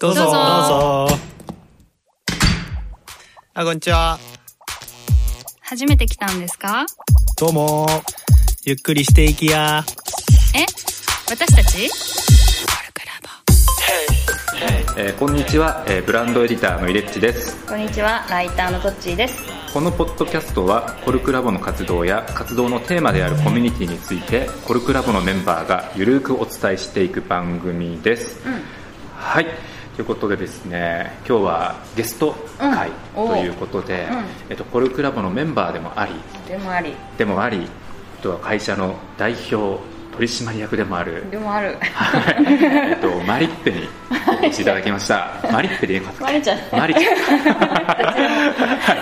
[0.00, 0.22] どうぞ。
[0.22, 0.30] どうぞ。
[0.30, 1.16] どうぞ
[3.52, 4.18] あこんにちは。
[5.60, 6.86] 初めて来たんですか？
[7.38, 7.86] どうも。
[8.64, 9.84] ゆっくりしていきや。
[10.54, 10.64] え？
[11.28, 11.90] 私たち？
[14.98, 17.54] えーこんにちは、えーブランドエディターのイレッチです。
[17.66, 19.44] こんにちは、ライターのトッチーです。
[19.74, 28.40] このポッドキャストはコルクラボの活動や活動のテーマであるコミュニティについてコルクラボのメンバーがゆるくお伝えしていく番組です、
[29.16, 29.46] はい
[29.96, 36.12] ということでですね今日はゲスト会うんということで、うんえっと、コルクラボのメンバーでもあり
[36.46, 37.66] でもあり、でもあり
[38.18, 39.80] あとは会社の代表
[40.16, 41.76] 取締役でもあるでもある。
[41.92, 42.36] はい
[42.90, 43.88] えっと、マリッペに
[44.42, 45.28] お越しいただきました。
[45.52, 46.58] マリッペでいいかマリちゃん。
[46.72, 47.14] マリちゃ好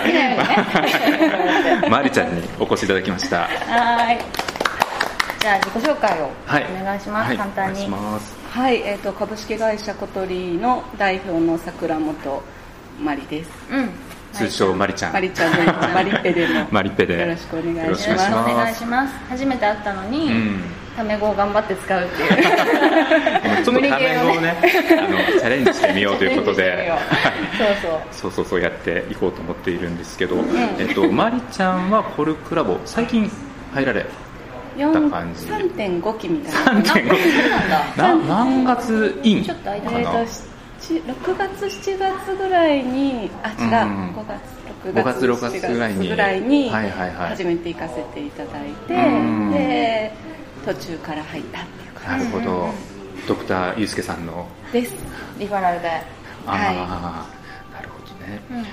[0.05, 1.87] きなようにね。
[1.87, 1.89] ん。
[1.89, 3.43] マリちゃんにお越しいただきました。
[3.43, 4.19] はーい。
[5.39, 6.65] じゃあ自己紹介をはい。
[6.81, 7.27] お願いします。
[7.27, 7.79] はい簡単に。
[7.79, 8.34] お願いします。
[8.55, 12.41] はい、えー、と株式会社コトリーの代表の桜本
[13.03, 13.51] まりです。
[13.69, 13.89] うん。
[14.31, 15.13] 通称マリちゃん。
[15.13, 17.19] まりちゃんで、まりっぺでもマリッペで。
[17.19, 19.13] よろしくお願いしますよろしおお願願いいします。
[19.27, 20.61] 初めて会ったのに、うん。
[20.95, 22.29] タメ語を頑張って使うっていう。
[23.65, 24.55] ちょっとタメ語をね、
[24.99, 26.93] あの、チャレンジしてみようということで、
[27.57, 27.99] そうそう。
[28.09, 30.37] そうそうそうやっていこうと思っているんですけど、
[30.79, 33.29] えっと、マリちゃんはコルクラボ、最近
[33.73, 34.24] 入られ四
[34.75, 36.81] た感じ3.5期みたいな。
[36.81, 38.15] 3.5そうなんだ。
[38.15, 39.43] な何月イン？
[39.43, 39.99] ちょっと間かな。
[39.99, 40.31] えー、と
[40.81, 44.15] 七6月7月ぐらいにあ違う、うん。
[44.15, 44.41] 5月
[44.85, 50.11] 6 5月6月ぐらいにぐらいにはいはいはい初めて行かせていただいて、うんで
[50.65, 52.69] 途中から入ったっていう感なるほど、
[53.27, 54.47] ドクターユースケさんの。
[54.73, 54.93] じです。
[55.37, 55.89] リファラルで。
[56.47, 57.27] あ
[57.67, 58.65] あ、なるほどね、うんうん。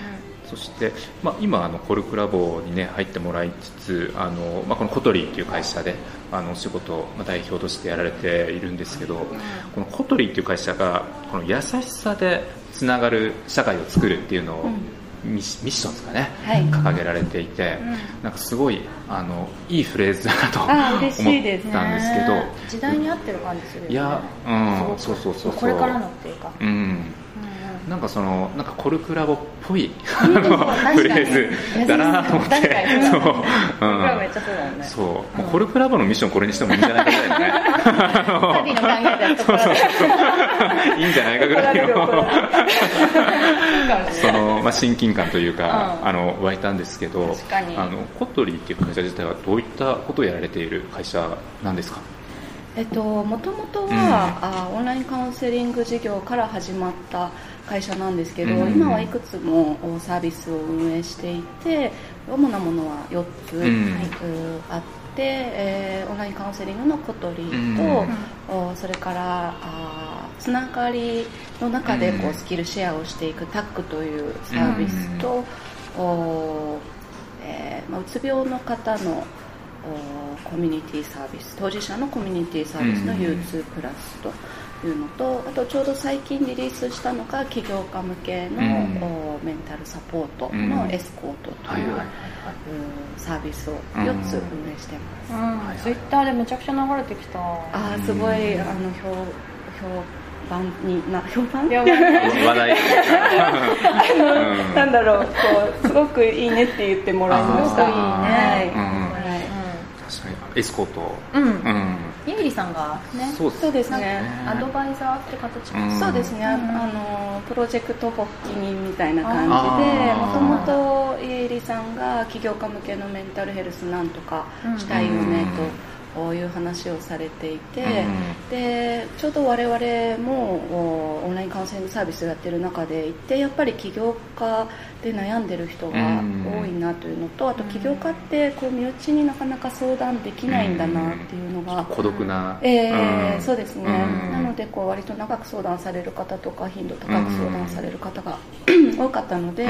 [0.53, 3.71] そして、まあ、今あのコルクラボに、ね、入ってもらいつ
[4.11, 5.95] つあの、まあ、このコトリーという会社で
[6.31, 9.17] あのお仕事をまあ代表としてやられているんですけど、
[9.75, 12.43] このコトリーという会社がこの優しさで
[12.73, 14.71] つながる社会を作るっていうのを、
[15.25, 16.65] ミッションですかね、はい。
[16.65, 17.79] 掲げられていて、
[18.23, 21.63] なんかすごいあのいいフレーズだなと思あったんですけど、ね
[22.69, 23.93] 時代に合ってる感じするよね。
[23.93, 25.53] いや、うん、そうそうそうそう。
[25.53, 26.53] これからのっていうか。
[26.61, 27.15] うん
[27.89, 30.35] なんかそのなんかコルクラボっぽいあうん
[30.97, 32.55] フレーズだなと思って。
[33.11, 33.35] そう、
[34.51, 34.85] うだよね。
[34.85, 35.07] そう、
[35.39, 39.37] もうコルクラボのミッションこれにしてもいいんじゃないかぐらいのね。
[39.37, 40.99] そうそうそう。
[41.01, 42.27] いいんじゃないかぐらいの。
[44.13, 46.09] その、まあ、親近感というか、うん。
[46.09, 47.37] あの湧いたんですけど
[47.77, 52.01] あのコトリーっていう会社自体はどういったことをやられている会社なんですか？
[52.75, 53.93] えっと、もともとは、うん。
[53.93, 57.31] あオンラインカウンセリング事業から始まった
[57.67, 58.73] 会社なんですけど、うん。
[58.73, 61.93] 今はいくつもおサービスを運営していて
[62.29, 63.63] 主なものは4つ、う
[64.71, 64.81] あっ
[65.15, 71.27] て、えーオンラインカウンセリングのコトリーと、おそれからあつながり
[71.61, 72.31] の中でこうん。
[72.31, 75.45] うスキルシェアをしていくタックというサービスと、
[75.99, 76.79] お
[77.45, 79.25] えーまあ、うつ病の方のお
[80.45, 83.19] コミュニティサービス当事者のコミュニティサービスのうん。
[83.21, 84.33] U2 プラスと
[84.87, 89.03] いうのとあとちょうど最近リリースしたのが起業家向けの、うん。
[89.03, 90.71] おメンタルサポートうん。
[90.71, 92.01] のエスコートという,、
[93.17, 94.97] サービスを4つ運営して
[95.31, 95.85] ます。
[95.85, 95.95] うん。
[95.95, 97.39] ツイッターでめちゃくちゃ流れてきた。
[97.41, 99.11] あーすごいあの評
[99.81, 100.03] 評
[100.51, 101.69] 判にな評判？
[101.69, 101.93] やばい
[102.47, 102.77] 話題
[104.75, 105.33] なんだろうこ
[105.85, 107.89] うすごくいいねって言ってもらいました。
[107.89, 107.95] い、ー。
[107.95, 108.92] うんはい
[110.55, 111.15] エスコート。
[111.35, 111.43] うん。
[111.43, 111.51] うん。
[111.51, 113.99] うんイエリさんがね、そうですそうですね。
[113.99, 115.99] ねアドバイザーって形うん。
[115.99, 116.61] そうですね、あうん。
[116.71, 119.49] あのプロジェクト発起人みたいな感じ
[119.85, 124.47] でもともと家入さんが起業家向けのメンタルヘルスなんとか
[124.79, 125.92] したいよねと
[126.35, 128.51] いう話をされていて、うん。
[128.51, 134.69] でちょうど我々もおオンラインカウンセリングサービスをやってる中で一定やっぱり起業家
[135.03, 135.97] で悩んでる人が
[136.61, 142.59] 多いなというのと、あと起業家ってこう身内になかなか相談できないんだなっていうのが、孤独な。
[142.63, 143.43] えーうん。
[143.43, 144.33] そうですね、うん。
[144.33, 148.39] なのでこう割と長く相談される方とか頻度高く相談される方が
[148.97, 149.65] 多かったので、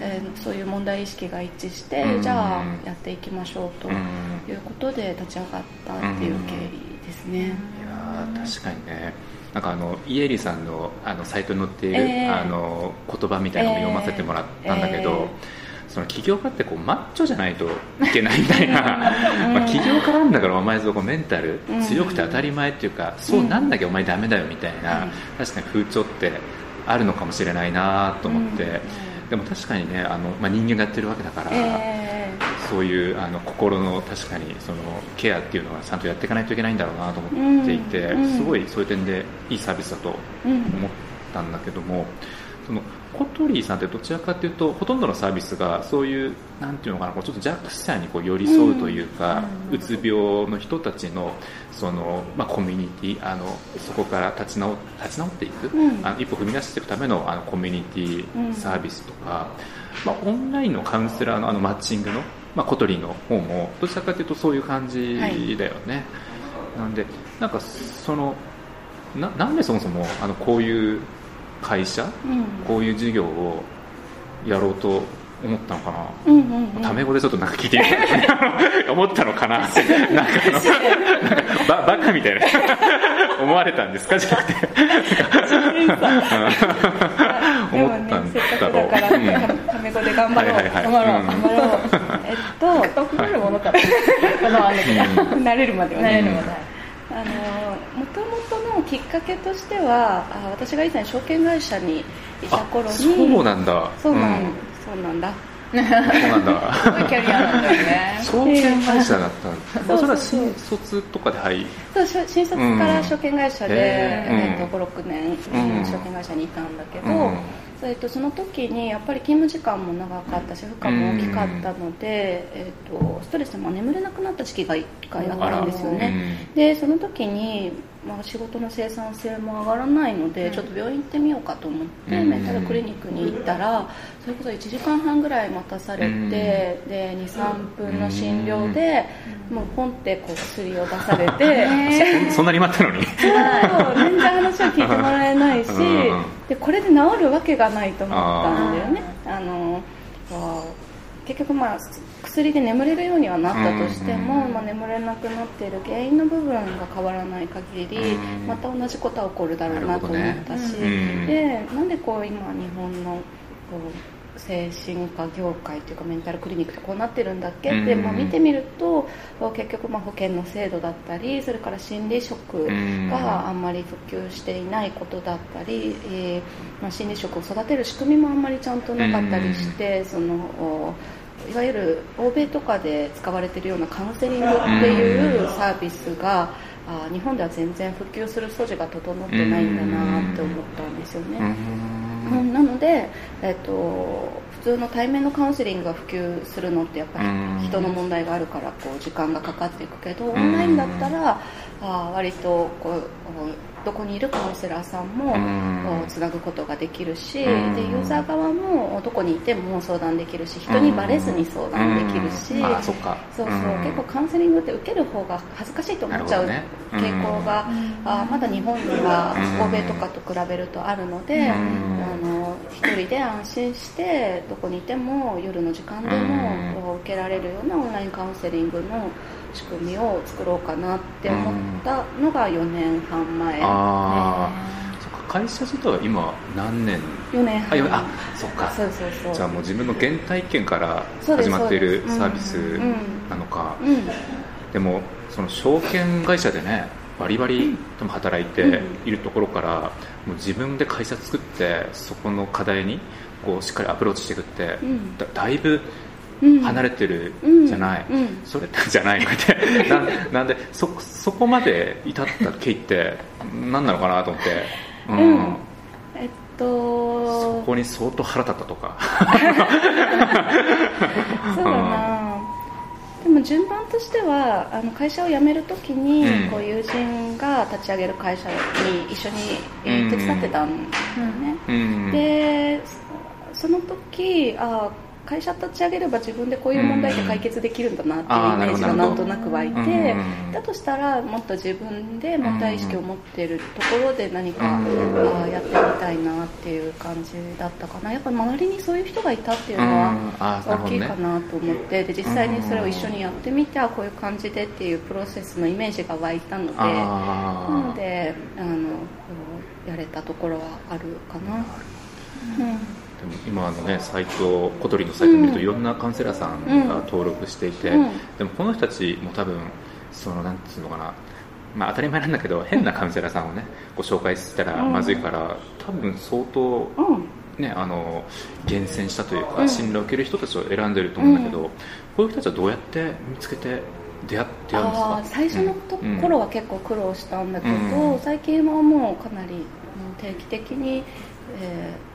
[0.00, 2.22] えーそういう問題意識が一致して、うん。
[2.22, 3.94] じゃあやっていきましょうとうん。
[3.94, 7.38] いうことで立ち上がったっていう経緯ですね。
[7.38, 9.12] いやー確かにね。
[9.54, 15.28] なんかあのイエリさんのあのサイトに載っている、えーあの言葉みたいなのを読ませてもらったんだけど、えー
[15.88, 17.68] その起業家ってこうマッチョじゃないとい
[18.12, 18.82] けないみたいな、
[19.54, 26.32] まあ、起業家なんだからお前そこメンタル強くて当たり前っていうか、そうなんなきゃお前ダメだよみたいな、確かに風潮って
[26.86, 28.80] あるのかもしれないなと思って、
[29.30, 31.97] でも確かにねあの、まあ、人間がやってるわけだから、え
[32.70, 34.78] そういうあの心の確かにその
[35.16, 42.06] ケアっていうのはちゃんとやっていかないといけないんだろうなと思っていて、うんうんすごいそういう点でいいサービスだと思ったたんだけども
[42.66, 42.82] その
[43.14, 51.32] コトリーさんってどちらかというとほとんどのサービスがそういうなんていうのかなこうちょっと弱者にこう寄り添うというか、うつ病の人たちの
[51.72, 56.06] その、まあ、コミュニティあのそこから立ち直立ち直っていく、うん。
[56.06, 59.48] あの一歩踏み出していくためのあのコミュニティサービスとか、
[60.04, 62.22] まあ、オンラインのカウンセラーのあのマッチングの、
[62.58, 66.02] まあ、コトリーの方もどちらかというとそういう感じだよね、
[66.76, 67.06] なんで
[67.38, 68.34] なんかその
[69.14, 71.00] ななんでそもそもあのこういう
[71.62, 72.44] 会社うん。
[72.66, 73.62] こういう事業を
[74.44, 75.02] やろうと
[75.44, 76.82] 思ったのかな、うんうんうん。
[76.82, 77.84] タメ語でちょっとなんか聞いてみ
[78.26, 79.58] た 思ったのかな。
[79.62, 79.72] なんか
[81.68, 82.40] ババカみたいな。
[83.40, 84.18] 思われたんですか？
[84.18, 84.54] じゃなくて。
[87.72, 89.67] 思ったんだろう
[90.08, 90.84] で頑張ろう、はいはいはい。
[90.84, 91.26] 頑張ろう、うん。
[91.26, 91.80] 頑張ろう。
[92.26, 96.08] えっとかくなるものかなこの案だけど慣れるまではね。
[96.08, 96.68] 慣れるまで。
[97.10, 102.04] あの元々のきっかけとしてはあ私が以前証券会社にい
[102.50, 103.90] た頃にあそうなんだ。
[104.02, 104.52] そうなん、うん。
[104.84, 105.32] そうなんだ。
[105.70, 106.74] そうなんだ。
[106.74, 108.20] すごいキャリアなんだよね。
[108.24, 109.30] 証券会社だっ
[109.74, 109.98] たんだ。
[109.98, 110.48] それはそうそうそう。
[110.48, 113.78] 新卒とかで入そう新卒から証券会社で、うん。
[113.80, 115.38] えっとうん56年、
[115.78, 115.84] うん。
[115.84, 117.32] 証券会社にいたんだけど、
[117.82, 127.72] うんえっとその時にやっぱり勤務時間も長かったし負荷も大きかったので、えっとストレスでも眠れなくなった時期が1回あったんですよね、でその時に、
[128.06, 130.52] まあ、仕事の生産性も上がらないので、うん。
[130.52, 132.30] ちょっと病院行ってみようかと思って、うん。
[132.30, 133.88] メンタルクリニックに行ったら
[134.22, 136.30] それこそ1時間半ぐらい待たされて、うん。
[136.30, 139.04] で23分の診療で、
[139.50, 143.04] もうポンってこう薬を出されて、うんそそんなに待ったのに。
[143.04, 143.14] そう
[143.96, 149.02] 全然話を聞いてもらえないし、うんでこれで治るわけがないと思ったんだよね。
[149.26, 149.82] あの
[150.32, 150.64] あ
[151.28, 151.78] 結局、まあ、
[152.22, 154.54] 薬で眠れるようにはなったとしても、うん。
[154.54, 158.46] まあ、眠れなくなっている原因の部分が変わらない限り、うん。
[158.46, 160.78] また同じことは起こるだろうなと思ったし、ね。
[161.20, 161.26] うん。
[161.26, 163.20] でなんでこう今日本のこ
[163.76, 167.68] う精神科業界というかメンタルクリニックってこうなってるんだっけ？
[167.70, 168.02] って、うん。
[168.04, 169.06] まあ、見てみると
[169.54, 172.66] 結局まあ保険の制度だったりそれから心理職
[173.10, 176.42] があんまり普及していないことだったり、えー
[176.80, 180.94] まあ、心理職を育てる仕組みもあんまりちゃんとなかったりして、そのお
[181.50, 184.56] いわゆる欧米とかで使われているようなカウンセリングって
[184.88, 186.50] いうサービスが
[186.88, 191.38] あ日本では全然普及する素地が整ってないんだなって思ったんですよね。
[192.32, 192.52] うん。
[192.54, 193.10] なので、
[193.42, 197.60] えっと、普通の対面のカウンセリングが普及するのってやっぱりうん。
[197.62, 201.38] 人の問題があるからこう時間がかかっていくけどオンラインだったら
[201.82, 205.08] あ割とこうどこにいるカウンセラーさん。
[205.08, 205.34] も
[206.06, 207.74] つなぐことができるしうん。
[207.74, 212.94] でユーザー側もどこにいても相談できるし人にバレずに相談できるしそう
[213.36, 213.46] そう
[213.82, 216.46] 結構カウンセリングって受ける方が恥ずかしいと思っちゃう
[216.92, 217.66] 傾向が
[218.04, 221.48] あまだ日本には欧米とかと比べるとあるので。
[221.48, 221.98] うん。
[222.08, 229.10] あの一人で安心してどこにいても夜の時間でも受けられるようなオンラインカウンセリングの
[229.54, 231.54] 仕組みを作ろうかなって思っ
[231.84, 234.50] たのが4年半前、ああ
[235.00, 237.00] そっか会社自体は今何年
[237.32, 237.72] ？4年半。
[237.72, 238.04] あよあ
[238.36, 238.70] そっか。
[238.70, 239.34] そうそうそう。
[239.34, 242.94] じゃあもう自分の原体験から始まっているサービスうん。
[243.28, 244.06] なのか、うん。
[244.72, 245.00] でも
[245.30, 249.92] その証券会社でねバリバリでも働いているところから、
[250.26, 253.00] もう自分で会社作ってそこの課題に
[253.44, 255.18] こうしっかりアプローチしていくって、うん。
[255.18, 255.80] だだいぶうん
[256.40, 258.40] 離れてるうんじゃない、うん。
[258.44, 259.56] それってじゃないのって。
[259.88, 263.18] なんなんでそそこまで至った経緯って
[263.70, 264.64] 何なのかなと思って、
[265.08, 265.18] うん。
[265.18, 265.56] うん。
[266.16, 266.28] えっ
[266.58, 268.96] そとこに相当腹立ったとか。
[271.54, 272.38] そうだな。
[273.22, 276.50] でも順番としてはあの会社を辞めるときに、うん。
[276.50, 278.54] こう友人が立ち上げる会社に
[279.10, 279.60] 一緒に、
[280.10, 282.10] 手伝ってたんだよね、うん。
[282.10, 282.80] で
[283.52, 284.90] そその時あ
[285.28, 298.12] 会社立ち上げれば自分でこういう問題って解決できるんだなっていうイメージがなんとなく湧いて、うんだとしたらもっと自分でまた意識を持っているところで何か、やってみたいなっていう感じだったかな。
[298.12, 308.76] やっぱ周りにそういう人がいたっていうのは大きいかなと思ってで実際にそれを一緒にやってみてあこういう感じでっていうプロセスのイメージが湧いたのでなあのであの
[309.86, 311.56] やれたところはあるかな。
[311.56, 312.78] うん
[313.20, 315.62] でも今あのねサイト小鳥のサイトを見るとうん。
[315.62, 318.10] いろんなカウンセラーさんが登録していて、うん。
[318.38, 319.58] でもこの人たちも多分
[320.12, 321.14] そのなんつうのかな
[321.76, 323.64] まあ当たり前なんだけど変なカウンセラーさんをね
[323.96, 327.02] ご紹介したらまずいから多分相当う
[327.58, 327.62] ん。
[327.62, 328.24] ねあの
[328.66, 329.68] 厳選したというかうん。
[329.68, 331.62] 信頼を受ける人たちを選んでると思うんだけど、
[332.16, 333.82] こういう人たちはどうやって見つけて
[334.28, 335.22] 出会出会うんですか？
[335.24, 338.20] 最初のところは結構苦労したんだけど、うん。
[338.20, 339.66] 最近はもうかなり
[340.18, 341.02] 定期的に、
[341.60, 342.07] えー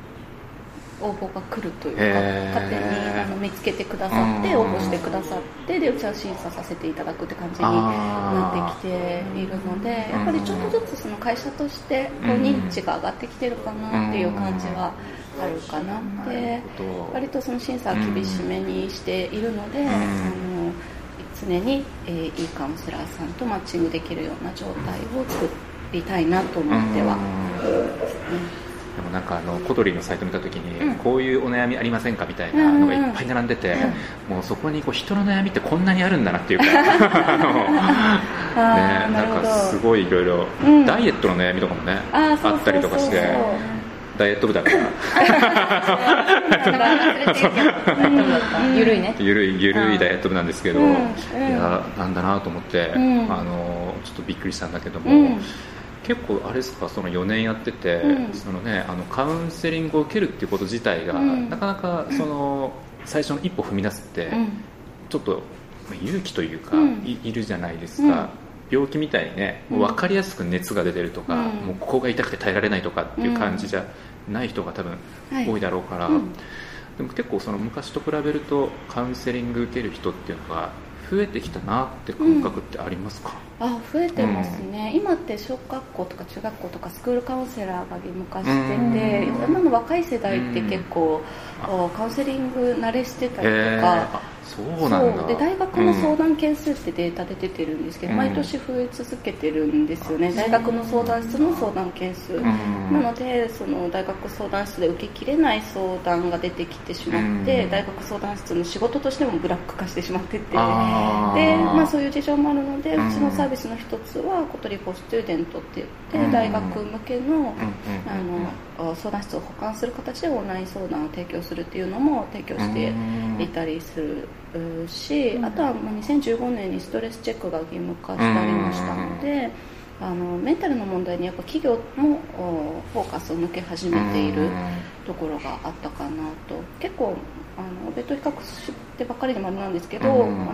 [1.01, 2.81] 応募が来るというか勝手に
[3.19, 4.59] あの見つけてくださってうん。
[4.61, 12.41] 応募してくださってでうちは審査させていただくって感じになってきているのでやっぱりちょっとずつその会社としてこううん。
[12.43, 14.93] 認知が上がってきてるかなっていう感じは
[15.41, 17.13] あるかなでなるほど。
[17.13, 19.87] 割とその審査は厳しめにしているので、ん。
[19.89, 20.71] あの
[21.39, 25.49] 常に、えーいいカウンセラーさんとマッチングできるような状態を作
[25.91, 27.17] りたいなと思っては、
[28.95, 30.95] でもなんかあのコトリーのサイト見たときに、うん。
[30.95, 33.75] こういうお悩みありませんかみたいなのがいっぱい並んでて、
[34.29, 36.71] もうそこにこう人の悩みってこんなにあるんだなっていうか ね、
[38.55, 40.85] なんかすごいいろいろうん。
[40.85, 43.35] ダイエットの悩みとかもね、あったりとかして
[44.17, 44.77] ダイエット部だから。
[48.75, 49.15] ゆるいね。
[49.19, 50.85] ゆるいゆるいダイエット部なんですけど、うん。
[50.87, 50.93] うん。
[50.93, 50.97] い
[51.51, 53.33] やなんだなと思って、うん。
[53.33, 55.41] あのちょっとびっくりしたんだけども、うん
[56.03, 58.33] 結構あれですかその4年やってて、うん。
[58.33, 61.49] そのねあのカウンセリングを受けるっていうこと自体が、うん。
[61.49, 62.73] なかなかその
[63.05, 64.49] 最初の一歩踏み出すって、うん。
[65.09, 65.41] ちょっと
[65.89, 67.03] まあ勇気というか、うん。
[67.05, 68.29] いいるじゃないですか、
[68.69, 69.79] 病気みたいにねうん。
[69.79, 71.67] もう分かりやすく熱が出てるとか、うん。
[71.67, 73.85] もうここが痛くて耐えられないとかっていう感じじゃ
[74.29, 74.97] ない人が多分
[75.31, 75.49] はい。
[75.49, 76.33] 多いだろうから、うん。
[76.97, 80.71] でも結構その昔と比べるとカウンセリング受ける人っていうのが
[81.09, 89.53] 増えてきたなって感覚ってありますか、あ増えてますね、今って小学校とか中学校とかスクールカウンセラーが義務化してて、うん。
[89.53, 91.21] 今の若い世代って結構、
[91.95, 95.27] カウンセリング慣れしてたりとか、あそうなんだ。
[95.27, 98.17] で大学の相談件数ってデータで出てるんですけど、うん。
[98.19, 102.43] 毎年増え続けてるんですよね、大学の相談室の相談件数、うん。
[102.43, 107.71] なのでその大学相談室で受けきれない相談が出てきてしまって、うん。
[107.71, 110.51] 大学相談室の仕事としてもブラック化してしまってて。
[110.51, 113.11] で、まあ、そういう事情もあるので、ううん。
[113.11, 116.31] ちのサービスの一つは小鳥フォースチューデントって言って、うん。
[116.31, 117.51] 大学向けの,、うんうん。
[118.07, 119.85] あの相談室を補完す。
[119.85, 122.93] る形でオンライン相談を提供するっていうのも提供して
[123.39, 123.99] いたりす
[124.53, 129.49] るし、あとはまあ2015年にストレスチェックが義務化してありましたので、
[130.01, 134.49] あのメンタルの問題にやっぱ企業もおフォーカスを向け始めている
[135.05, 136.55] ところがあったかなと。
[136.79, 137.15] 結構
[137.57, 140.41] あの欧米と比較してばっかりでもあれなんですけど、うん。
[140.41, 140.45] あ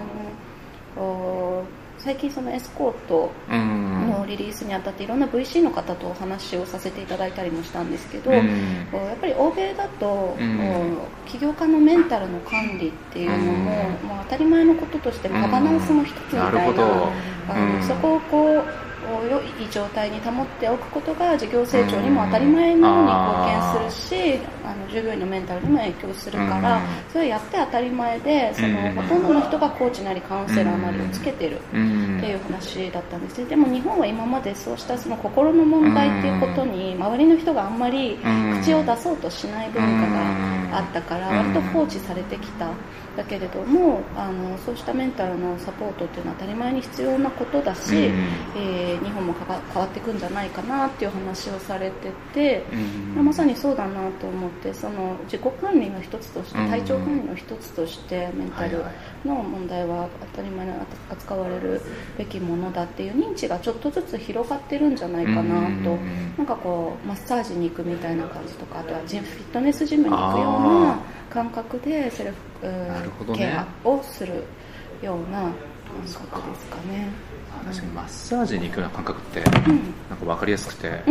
[0.97, 1.63] のお
[1.99, 4.09] 最近そのエスコートうん。
[4.09, 8.37] のリリースにあたっていろんな VC の方とお話をさせていただいたりもしたんですけど、うん。
[8.37, 10.97] やっぱり欧米だと、うん。
[11.25, 13.53] 起業家のメンタルの管理っていうのも、
[14.03, 14.07] うん。
[14.07, 16.83] まあ、当たり前のこととしてガバナンスの一つみたいな,、
[17.49, 17.83] あのうん。
[17.83, 18.63] そこをこう
[19.29, 24.39] 良い状態に保っておくことが事業成長にも当たり前のように貢献するし、
[24.71, 26.83] あの従業員のメンタルにも影響するから、うん。
[27.11, 28.95] それをやって当たり前でその、うん。
[28.95, 31.59] ほとんどの人がコーチなりカウンセラーなりをつけてる。
[31.73, 33.45] うんっていう話だったんですね。
[33.45, 38.17] でも日本は今までそうしたその心の問題っていうことに周りの人があんまり
[38.61, 42.69] 口を出そうとしない文化があったから割と放置されてきた。
[43.17, 48.27] だけれどもあのそうしたメンタルのサポートっていうのは当たり前に必要なことだし、うん。
[48.55, 52.63] えー日本もかか変わっていくんじゃないかなっていう話をされてて、
[53.17, 53.25] うん。
[53.25, 56.69] まさにそうだなと思ってその自己管理の一つとしてうん。
[56.69, 58.83] 体調管理の一つとしてメンタル
[59.25, 60.71] の問題は当たり前に
[61.09, 61.81] 扱われる
[62.17, 65.91] べきものだっていう認知がちょっとずつ広がってるんじゃないかなと。
[65.91, 70.99] うんなんかこうマッサージに行くみたいな感じとかあとはジムフィットネスジムに行くような
[71.29, 74.45] 感覚でセルフケアをする
[75.01, 75.51] ような感
[76.31, 77.09] 覚ですかね。
[77.65, 79.93] 確かにマッサージに行くような感覚ってうん。
[80.09, 81.03] なんか分かりやすくて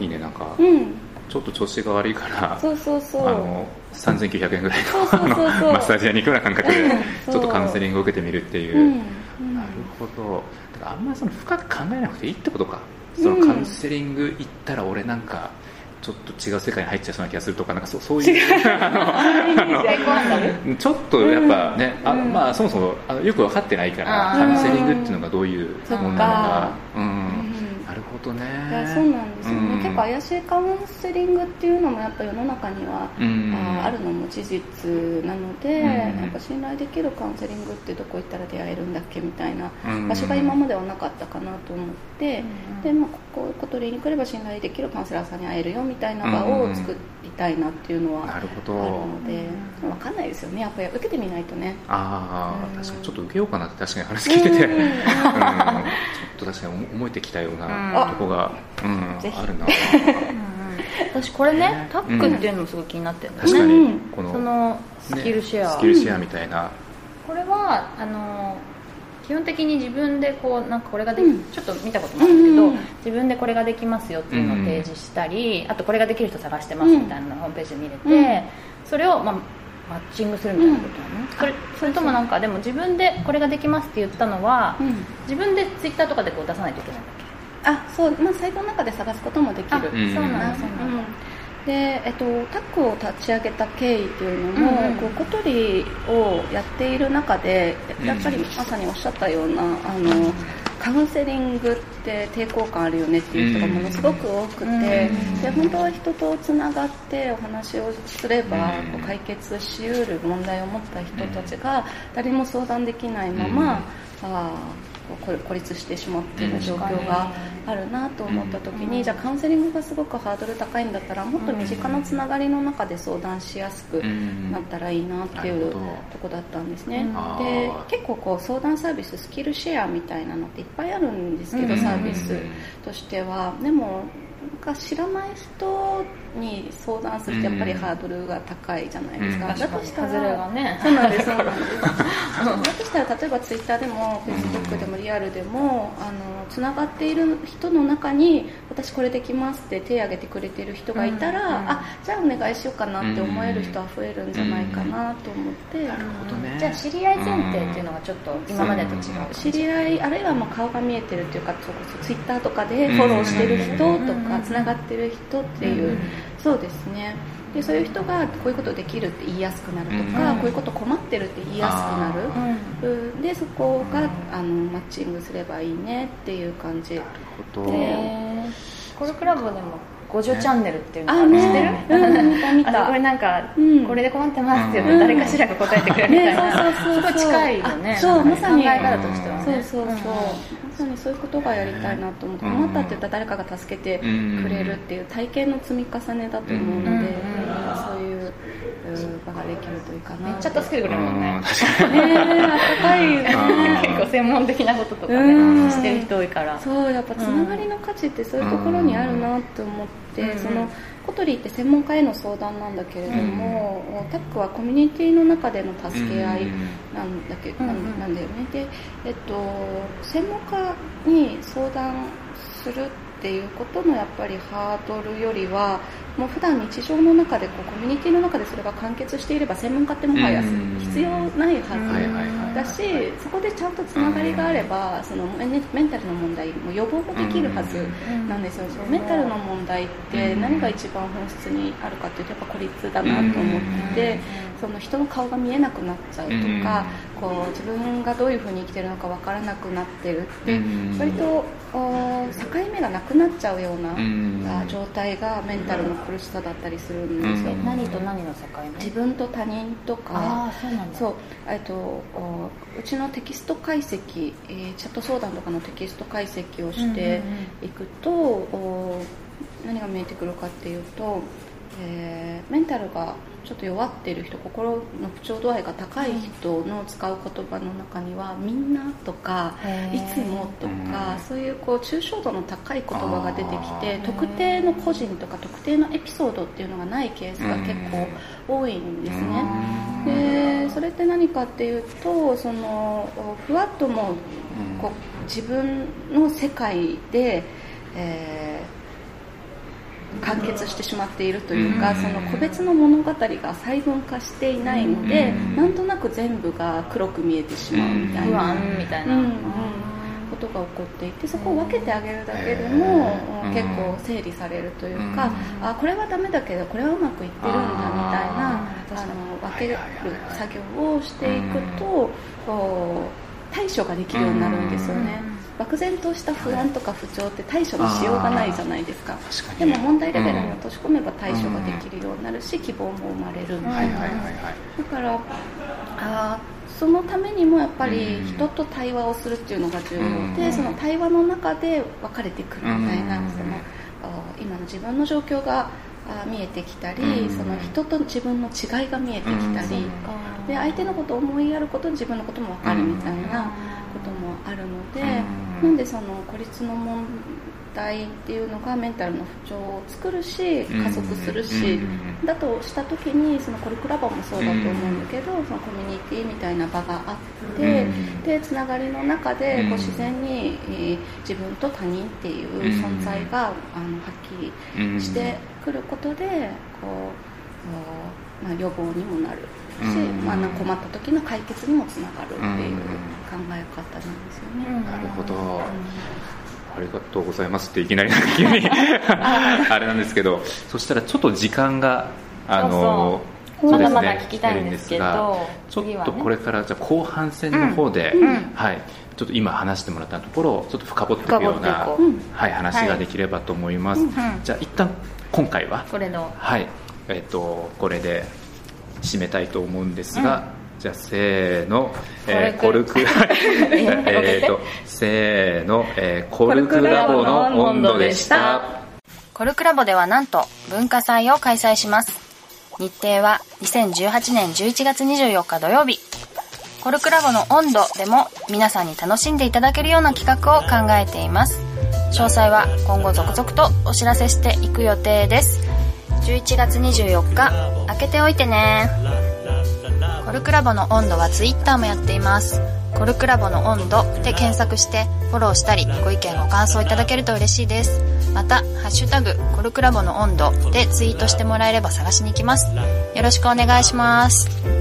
[0.00, 0.56] いいねなんか。
[0.58, 0.94] うん
[1.28, 3.28] ちょっと調子が悪いからそうそうそう。
[3.28, 6.90] あの3900円ぐらいのマッサージ屋に行くような感覚でうん。
[6.90, 9.02] ちょっとカウンセリングを受けてみるっていう、うん。
[9.40, 9.54] うん。
[9.54, 9.68] なる
[9.98, 10.42] ほど。
[10.74, 12.80] だからあんまりその深く考えなくていいってことか。
[13.14, 15.50] そのカウンセリング行ったら俺なんか
[16.00, 18.36] ちょっと違う世界に入っちゃいそうな気がするとかなんかそうそういう。
[20.78, 22.32] ちょっとやっぱね、あうん。
[22.32, 26.70] まあそもそもあのよく分かってないからカウンセリングっていうのがどういうものなのか。
[26.96, 27.57] うんうん
[28.18, 28.68] なるほどね。
[28.70, 29.78] いやそうなんですよね、うん。
[29.78, 33.54] 結構怪しいカウンセリングっていうのもやっぱ世の中には、うん。
[33.54, 34.90] ああるのも事実
[35.24, 35.86] なので、うん。
[35.86, 40.08] やっぱ信頼できるカウンセリングってどこ行ったら出会えるんだっけみたいなうん。
[40.08, 41.86] 場所が今まではなかったかなと思っ
[42.18, 42.42] て、
[42.82, 49.44] でまあ、ここ小鳥に来れば信頼できるカウンセラーさんに会えるよみたいな場を作りたいなっていうのはあるので、
[49.80, 50.60] 分かんないですよね。
[50.62, 51.76] やっぱり受けてみないとね。
[51.88, 53.04] ああうん確かに。
[53.04, 54.68] ちょっと受けようかなって確かに話聞いてて、ちょっ
[56.38, 57.66] と確かに思えてきたような。
[57.66, 58.52] うんとこが、
[58.84, 59.66] うんあるな。
[61.12, 61.88] 私これねね。
[61.92, 66.70] タックっていうのもすごい気になってるんだよ確かね、にこの、そのスキルシェア、ねスキルシェアみたいな、
[67.26, 68.56] これはあの
[69.28, 71.44] 基本的に自分でこうなんかこれができ、うん。
[71.52, 77.00] ちょっと見たこともあるけど、うんうん自分でこれができますよっていうのを提示したり、あとこれができる人探してますうん。
[77.02, 78.42] みたいなのをホームページで見れて、うん。
[78.84, 79.34] それを、まあ、
[79.88, 84.96] マッチングするみたいなことなの、それそれともなんかでも自分でこれができますって言ったのは、うん。
[85.22, 87.00] 自分でツイッターとかでこう出さないといけない
[87.64, 89.90] あそう、まあ、サイトの中で探すこともできる。
[89.92, 90.14] うん。
[90.14, 90.54] そうなんだ。
[90.56, 91.04] そううなん。
[91.66, 94.96] でえっと、タッグを立ち上げた経緯っていうのも、うんうん。
[94.96, 98.06] こう小鳥をやっている中でうん。
[98.06, 99.66] やっぱりまさにおっしゃったようなあ
[99.98, 100.32] の
[100.78, 105.42] カウンセリングって抵抗感あるよねっていう人がものすごく多くて、うん。
[105.42, 108.92] で本当は人とつながってお話をすればうん。
[108.92, 111.84] こう解決しうる問題を持った人たちが
[112.14, 113.82] 誰も相談できないまま、
[114.22, 114.50] あ
[115.16, 117.32] 孤孤立してしまっている状況が
[117.66, 124.52] あるなと思った時に、じゃあカウンセリングがすごくハードル高いんだったらもっと身近なつながりの中で相談しやすくうん。
[124.52, 127.06] なったらいいなっていうとこだったんですね、
[127.38, 127.44] うん。
[127.44, 131.80] で結構こう相談サービススキルシェアみたいなのっていっぱいあるんですけど、うん。
[131.80, 132.36] サービス
[132.84, 133.54] としては。
[133.62, 134.04] でも
[134.50, 136.04] か知らない人
[136.38, 140.78] に相談するとやっぱりハードルが高いじゃないですか、うんだとしたらね。
[140.82, 141.24] そうなんです。
[141.26, 141.80] そうなんです。
[141.82, 156.56] だとしたら例えばツイッターでもフェイスブックでもリアルでもあのつながっている人の中に私これできますって手を挙げてくれてる人がいたら、うんうんあじゃあお願いしようかなって思える人は増えるんじゃないかなと思って、なるほどね。
[156.58, 159.02] じゃあ知り合い前提っていうのがちょっと今までと違う。
[159.32, 165.98] 知り合いあるいはもう顔が見えてるっていうかそこそツイッターとかでフォローしてる人とうつながってる人っていう、うん
[166.38, 167.16] そうですね。
[167.52, 172.20] でそういう人がこういうことできるって言いやすくなるとか、うんこういうこと困ってるって言いやすくなる、
[172.84, 172.90] うん。
[172.90, 173.22] うん。
[173.22, 176.98] でそこがあのマッチングすればいいねっていう感じ。
[176.98, 177.72] ほど。
[177.72, 179.78] へーコルクラボでも
[180.08, 181.96] 五女チャンネルっていうの知ってねる？
[181.96, 183.84] うん見た見あたこれなんか、うん。
[183.84, 184.98] これで困ってますって言うとうん。
[185.00, 187.20] 誰かしらが答えてくれるみたいな、ねそうそうそうそう。
[187.20, 187.94] すごい近いよね。
[187.94, 189.62] あそうまさに考え方としてはね。
[189.64, 190.18] そうそうそう、
[190.78, 192.52] まさにそういうことがやりたいなと思って、うん。
[192.52, 197.76] 困ったって言ったら誰かが助けてくれるっていう体験の積み重ねだと思うので、うん。
[197.76, 198.32] そういううん
[199.26, 201.36] 場ができるといいかなめっちゃ助けてくれるもんね。
[201.36, 201.92] うん確かに。
[201.94, 203.14] ねえあったかい。
[203.14, 205.64] よねあ結構専門的なこととかうん。
[205.66, 206.58] ねしてる人多いから。
[206.60, 210.38] そうやっぱつながりの価値ってそういうところにあるなって思って、うん。
[210.38, 210.68] その
[211.06, 216.46] コトリって専門家への相談なんだけれども、タックはコミュニティの中での助け合い
[216.94, 218.46] なんだけうんなんだよね。
[218.52, 218.66] で、
[219.06, 219.34] えっと、
[220.02, 220.74] 専門家
[221.06, 222.08] に相談
[222.62, 222.88] するっ
[223.22, 225.80] ていうことのやっぱりハードルよりは
[226.18, 230.78] もう普段日常の中でこうコミュニティの中でそれが完結していれば専門家ってもはやうん。
[230.88, 237.86] 必要ないはず、だしそこでちゃんとつながりがあればそのメンタルの問題も予防もできるはず
[238.28, 243.60] なんですよ、そのメンタルの問題って何が一番本質にあるかっていうとやっぱ孤立だなと思っ
[243.94, 244.18] て
[244.60, 246.84] その人の顔が見えなくなっちゃうとか
[247.20, 250.60] こう自分がどういうふうに生きてるのかわからなくなってるって
[250.98, 257.64] 割とお境目がなくなっちゃうようなあ状態がメンタルの苦しさだったりするんですよ、うん。
[257.64, 258.70] 何と何の境目？
[258.84, 260.50] 自分と他人とか。
[260.94, 261.14] そう
[261.46, 267.22] えっとおうちのテキスト解析、えーチャット相談とかのテキスト解析をして
[267.62, 269.02] いくと、お
[269.66, 271.20] 何が見えてくるかっていうと、
[271.82, 273.14] えーメンタルが
[273.48, 274.78] ちょっと弱っている人心の
[275.14, 279.96] 不調度合いが高い人の使う言葉の中には「みんな」とか「へー。
[279.96, 289.44] いつも」とか、うんそういうこう抽象度の高い言葉が出てきて特定の個人とか特定のエピソードっていうのがないケースが結構多いんですね。
[290.04, 293.08] でそれって何かっていうとその
[293.46, 294.14] ふわっとも
[294.80, 297.42] こう自分の世界で、
[297.96, 298.77] えー
[300.22, 301.96] 完結してしまっているというか、うん。
[301.96, 305.56] その個別の物語が細分化していないので、うん。
[305.56, 309.30] なんとなく全部が黒く見えてしまうみたいな、不安みたいな、うんうん。
[310.30, 313.50] ことが起こっていてそこを分けてあげるだけでも、うん。
[313.54, 315.66] 結構整理されるというか、うん。
[315.66, 317.82] あこれはダメだけどこれはうまくいってるんだみたい
[318.36, 319.78] なああの分ける
[320.30, 322.10] 作業をしていくと、
[323.52, 325.22] 対処ができるようになるんですよね、
[325.58, 329.18] 漠然とした不安とか不調って対処のしようがないじゃないですか。
[329.58, 334.08] でも問題レベルに落とし込めば対処ができるようになるし希望も生まれるみたいな、だ
[334.90, 335.20] から
[335.98, 340.52] あーそのためにもやっぱり人と対話をするっていうのが重要で、うん。
[340.52, 343.30] その対話の中で分かれてくるみたいな、うん。
[343.30, 343.44] その
[344.40, 345.70] 今の自分の状況が
[346.24, 347.36] 見えてきたり、うん。
[347.36, 349.86] その人と自分の違いが見えてきたり、
[350.46, 353.50] で相手のことを思いやることで自分のことも分かるみたいな
[354.48, 355.00] あるので、
[355.62, 355.68] うん。
[355.70, 357.04] なんでその孤立の問
[357.74, 362.26] 題っていうのがメンタルの不調を作るし加速するし、うん。
[362.26, 368.22] だとした時にそのコルクラボもそうだと思うんだけど、そのコミュニティみたいな場があって、うん。
[368.22, 369.68] でつながりの中でうん。
[369.70, 374.52] こう自然に、えー自分と他人っていう存在が、あのはっきり
[374.92, 375.00] うん。
[375.00, 376.88] してくることでこう
[377.68, 377.74] こ
[378.42, 379.40] う、まあ、予防にもなる
[379.84, 380.24] し、うん。
[380.24, 380.50] まあ、なん。
[380.50, 382.78] か困った時の解決にもつながるっていううん。
[383.28, 384.90] 考え方なんですよね。
[384.90, 385.60] なるほど、
[386.76, 388.68] ありがとうございますっていきなり急に。
[388.70, 392.08] あれなんですけどそしたらちょっと時間が
[392.48, 393.20] あの
[393.60, 393.78] そうそう。
[393.78, 398.28] ですねまだまだ聞きたいんですけど出るんですがちょっとこれからじゃあ後半戦の方で、うん。
[398.28, 398.52] うん。
[398.54, 398.80] はい、
[399.16, 401.98] ちょっと今話してもらったところをちょっと深掘っていくようなう。
[402.32, 404.10] はい、話ができればと思います、うん。
[404.44, 404.88] じゃあ一旦
[405.32, 406.32] 今回はこれの。
[406.38, 406.66] はい、
[407.08, 408.24] えっ、とこれで
[409.02, 411.92] 締めたいと思うんですが、じゃあせーの、
[412.26, 413.00] えーコルク
[413.72, 418.60] えっとせーの、えーコルクラボの温度でした
[419.34, 422.12] コルクラボではなんと文化祭を開催します。
[422.78, 425.98] 日程は2018年11月24日土曜日。
[426.82, 431.60] コルクラボの温度でも皆さんに楽しんでいただけるような企画を考えています。
[432.12, 435.67] 詳細は今後続々とお知らせしていく予定です。
[436.28, 438.90] 11月24日、開けておいてね。
[440.26, 442.60] コルクラボの温度は Twitter もやっています。
[442.94, 448.02] コルクラボの温度で検索してフォローしたりご意見ご感想いただけると嬉しいです。
[448.34, 452.66] また、ハッシュタグコルクラボの温度でツイートしてもらえれば探しに行きます。
[452.76, 454.77] よろしくお願いします。